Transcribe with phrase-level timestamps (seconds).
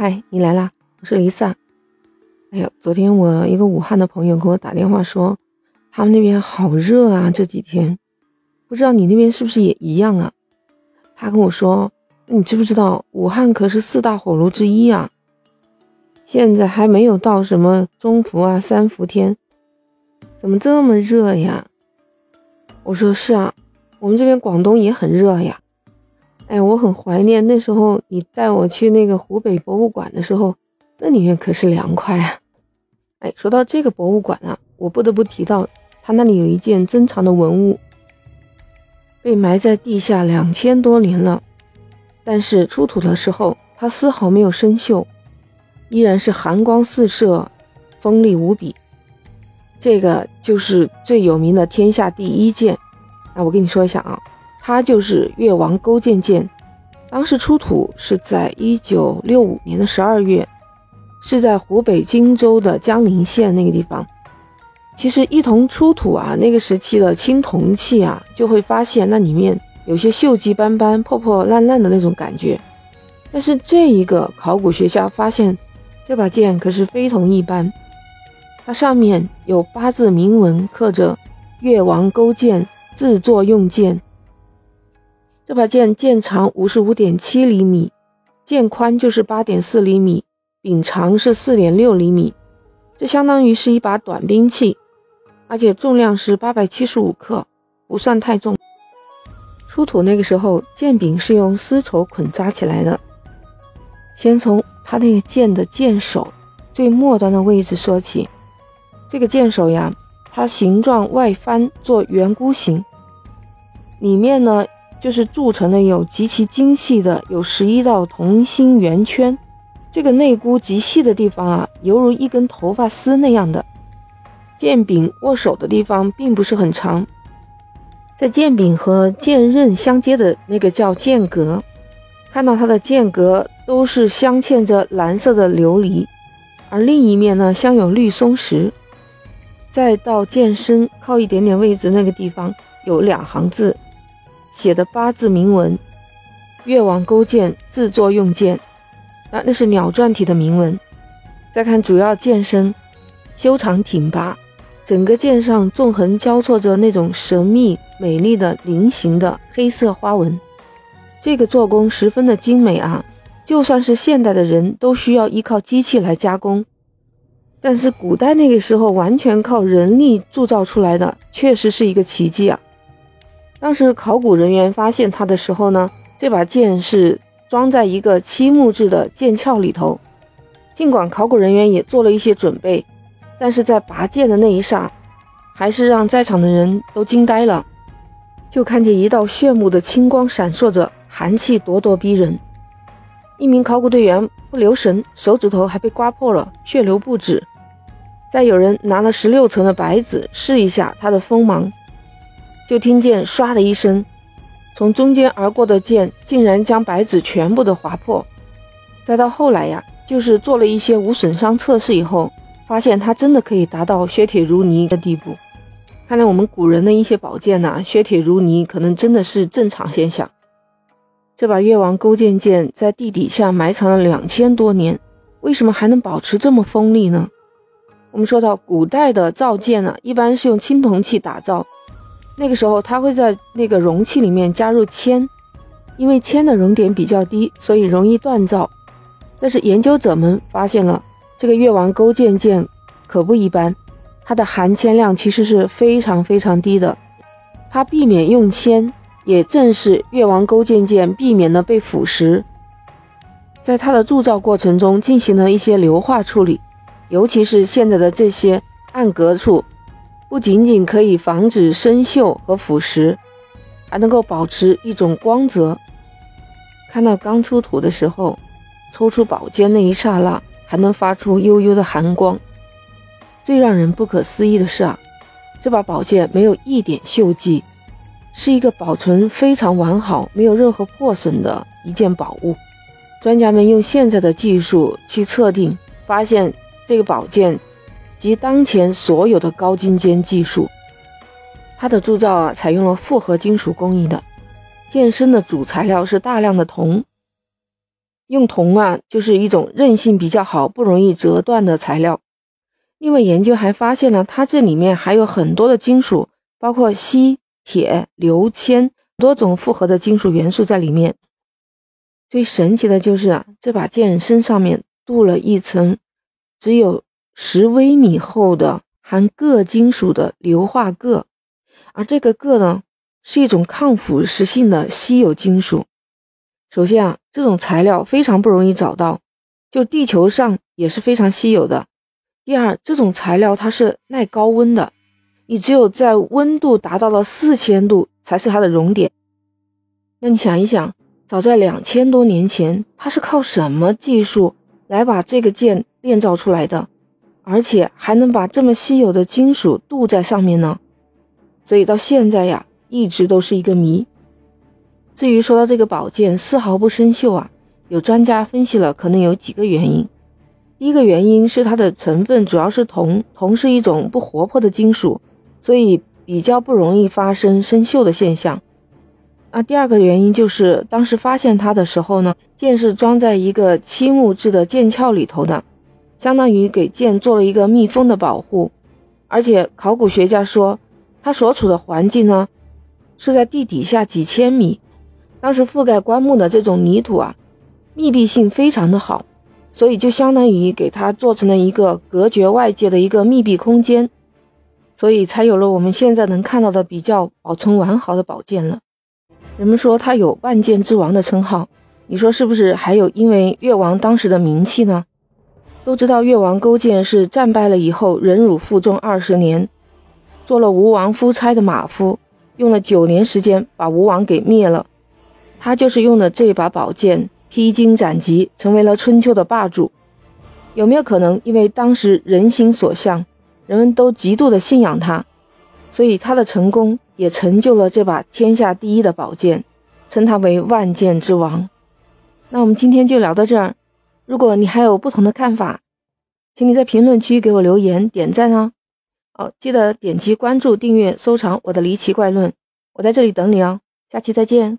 [0.00, 1.56] 嗨，你来啦，我是丽萨。
[2.52, 5.36] 哎呦，昨天我一个武汉的朋友给我打电话说，
[5.90, 7.98] 他们那边好热啊，这几天，
[8.68, 10.30] 不知道你那边是不是也一样啊？
[11.16, 11.90] 他跟我说，
[12.26, 15.10] 你知不知道武汉可是四大火炉之一啊？
[16.24, 19.36] 现在还没有到什么中伏啊、三伏天，
[20.38, 21.66] 怎么这么热呀？
[22.84, 23.52] 我说是啊，
[23.98, 25.58] 我们这边广东也很热呀。
[26.48, 30.56] 哎，我很怀念那时候你带我去那个湖北博物馆的时候，
[30.98, 32.40] 那里面可是凉快啊。
[33.18, 35.68] 哎，说到这个博物馆啊，我不得不提到，
[36.02, 37.78] 它那里有一件珍藏的文物，
[39.20, 41.42] 被埋在地下两千多年了，
[42.24, 45.04] 但是出土的时候它丝毫没有生锈，
[45.90, 47.50] 依然是寒光四射，
[48.00, 48.74] 锋利无比。
[49.78, 52.78] 这个就是最有名的天下第一剑。
[53.34, 54.18] 那我跟你说一下啊。
[54.68, 56.46] 它就是越王勾践剑，
[57.08, 60.46] 当时出土是在一九六五年的十二月，
[61.22, 64.06] 是在湖北荆州的江陵县那个地方。
[64.94, 72.60] 其实一同出土啊，那个时期的青铜器啊，就会发现那里面有些锈迹斑斑、破破烂烂的那种感觉。
[73.32, 75.56] 但是这一个考古学家发现，
[76.06, 77.72] 这把剑可是非同一般，
[78.66, 81.16] 它上面有八字铭文，刻着
[81.62, 82.66] “越王勾践
[82.96, 83.98] 自作用剑”。
[85.48, 87.90] 这把剑剑长五十五点七厘米，
[88.44, 90.22] 剑宽就是八点四厘米，
[90.60, 92.34] 柄长是四点六厘米，
[92.98, 94.76] 这相当于是一把短兵器，
[95.46, 97.46] 而且重量是八百七十五克，
[97.86, 98.54] 不算太重。
[99.66, 103.00] 出土那个时候，剑柄是用丝绸捆扎起来的。
[104.14, 106.30] 先从它那个剑的剑首
[106.74, 108.28] 最末端的位置说起，
[109.08, 109.90] 这个剑首呀，
[110.30, 112.84] 它形状外翻做圆箍形，
[113.98, 114.66] 里面呢。
[115.00, 119.36] 就是铸成的有极其精细的，有十一道同心圆圈。
[119.90, 123.64] 这个内箍极细的地方啊，犹如一根头发丝那样的。
[124.58, 127.06] 剑柄握手的地方并不是很长，
[128.18, 131.62] 在剑柄和剑刃相接的那个叫剑格，
[132.32, 136.04] 看到它的剑格都是镶嵌着蓝色的琉璃，
[136.68, 138.72] 而另一面呢镶有绿松石。
[139.70, 142.52] 再到剑身靠一点点位置那个地方
[142.84, 143.76] 有两行字。
[144.52, 145.78] 写的八字铭文，
[146.64, 148.58] 越王勾践自作用剑，
[149.30, 150.78] 那那是鸟篆体的铭文。
[151.54, 152.74] 再看主要剑身，
[153.36, 154.36] 修长挺拔，
[154.84, 160.38] 整个剑上纵横交错着那种神秘美丽的菱形的黑色花纹，
[161.20, 163.04] 这个做工十分的精美啊！
[163.44, 166.64] 就算是现代的人都需要依靠机器来加工，
[167.62, 172.60] 但是古代那个时候完全靠人力铸造出来的，确实是一个奇迹啊！
[173.60, 179.98] 当时考古人员发现它的时候呢，这把剑是装在一个漆木质的剑鞘里头。
[180.74, 182.84] 尽管考古人员也做了一些准备，
[183.38, 184.90] 但是在拔剑的那一刹，
[185.56, 187.66] 还是让在场的人都惊呆了。
[188.48, 192.38] 就看见一道炫目的青光闪烁着，寒气咄咄逼人。
[193.38, 197.44] 一名考古队员不留神，手指头还被刮破了，血流不止。
[198.32, 201.72] 再有人拿了十六层的白纸试一下它的锋芒。
[202.68, 204.04] 就听见唰的一声，
[204.76, 208.24] 从中间而过的剑竟然将白纸全部的划破。
[209.06, 212.30] 再到后来呀，就是做了一些无损伤测试以后，
[212.66, 215.34] 发现它真的可以达到削铁如泥的地步。
[216.06, 220.30] 看来我们古人的一些宝剑呐，削铁如泥可能真的是正常现象。
[221.34, 224.98] 这把越王勾践剑在地底下埋藏了两千多年，
[225.40, 227.28] 为什么还能保持这么锋利呢？
[228.10, 231.66] 我们说到古代的造剑呢，一般是用青铜器打造。
[232.40, 235.28] 那个时候，他会在那个容器里面加入铅，
[235.96, 238.70] 因为铅的熔点比较低，所以容易锻造。
[239.40, 241.02] 但是研究者们发现了，
[241.36, 242.66] 这个越王勾践剑
[243.08, 243.74] 可不一般，
[244.24, 246.96] 它的含铅量其实是非常非常低的。
[247.72, 248.92] 它避免用铅，
[249.24, 252.44] 也正是越王勾践剑避免了被腐蚀。
[253.64, 256.60] 在它的铸造过程中进行了一些硫化处理，
[257.08, 258.62] 尤其是现在的这些
[258.92, 259.64] 暗格处。
[260.28, 263.16] 不仅仅可以防止生锈和腐蚀，
[263.88, 265.78] 还能够保持一种光泽。
[266.92, 268.38] 看到刚出土的时候，
[268.92, 272.38] 抽出宝剑那一刹那，还能发出幽幽的寒光。
[273.42, 274.98] 最让人不可思议的是啊，
[275.62, 277.64] 这把宝剑没有一点锈迹，
[278.34, 282.54] 是一个保存非常完好、没有任何破损的一件宝物。
[283.22, 285.76] 专家们用现在的技术去测定，
[286.06, 286.52] 发现
[286.86, 287.58] 这个宝剑。
[288.18, 290.68] 及当前所有的高精尖技术，
[291.78, 294.22] 它的铸造啊，采用了复合金属工艺的，
[294.90, 297.04] 剑身的主材料是大量的铜。
[298.26, 302.20] 用铜啊，就是一种韧性比较好、不容易折断的材料。
[302.98, 306.28] 另外，研究还发现呢，它这里面还有很多的金属，
[306.58, 311.14] 包括锡、铁、硫、铅多种复合的金属元素在里面。
[312.28, 315.96] 最神奇的就是啊，这把剑身上面镀了一层
[316.60, 317.04] 只有
[317.40, 321.22] 十微米厚的含铬金属的硫化铬，
[321.92, 322.82] 而这个铬呢，
[323.22, 325.84] 是一种抗腐蚀性的稀有金属。
[326.68, 329.20] 首先啊，这种材料非常不容易找到，
[329.70, 331.86] 就地球上也是非常稀有的。
[332.44, 334.92] 第二，这种材料它是耐高温的，
[335.46, 339.12] 你只有在温度达到了四千度才是它的熔点。
[340.18, 340.92] 那你想一想。
[341.28, 344.56] 早在两千多年前，它是靠什么技术
[344.88, 346.88] 来把这个剑炼造出来的？
[347.50, 350.78] 而且还能把这么稀有的金属镀在上面呢？
[351.64, 354.06] 所以到现在呀，一直都是一个谜。
[355.14, 357.50] 至于说到这个宝剑丝毫不生锈啊，
[357.88, 360.06] 有专家分析了，可能有几个原因。
[360.78, 365.18] 第一个原因是它的成分主要是铜，铜是一种不活泼的金属，
[365.62, 368.60] 所以比较不容易发生生锈的现象。
[369.50, 375.64] 那第二个原因就是，当时发现它的时候呢，剑是装在一个漆木质的剑鞘里头的，
[376.18, 378.70] 相当于给剑做了一个密封的保护。
[379.28, 380.78] 而且考古学家说，
[381.22, 382.48] 它所处的环境呢，
[383.18, 384.80] 是在地底下几千米，
[385.40, 387.36] 当时覆盖棺木的这种泥土啊，
[387.94, 389.24] 密闭性非常的好，
[389.70, 394.08] 所以就相当于给它做成了一个隔绝外界的一个密闭空间，
[394.96, 398.78] 所以才有了我们现在能看到的比较保存完好的宝剑了。
[399.58, 401.68] 人们说它有万剑之王的称号，
[402.06, 402.74] 你说是不是？
[402.74, 405.04] 还有因为越王当时的名气呢？
[405.88, 409.70] 都知道越王勾践是战败了以后忍辱负重二十年，
[410.44, 412.18] 做了吴王夫差的马夫，
[412.58, 414.84] 用了九年时间把吴王给灭了。
[415.58, 419.90] 他就是用的这把宝剑披荆斩棘，成为了春秋的霸主。
[420.74, 423.24] 有没有可能因为当时人心所向，
[423.66, 425.24] 人们都极度的信仰他，
[425.88, 426.98] 所以他的成功？
[427.16, 429.64] 也成就了这把天下第一的宝剑，
[430.10, 431.70] 称他为万剑之王。
[432.50, 433.74] 那我们今天就聊到这儿。
[434.28, 435.80] 如果你还有不同的看法，
[436.54, 438.72] 请你在评论区给我留言点赞哦。
[439.32, 442.52] 哦，记得点击关注、订阅、收藏我的离奇怪论，
[442.92, 443.80] 我在这里等你哦。
[444.12, 444.78] 下期再见。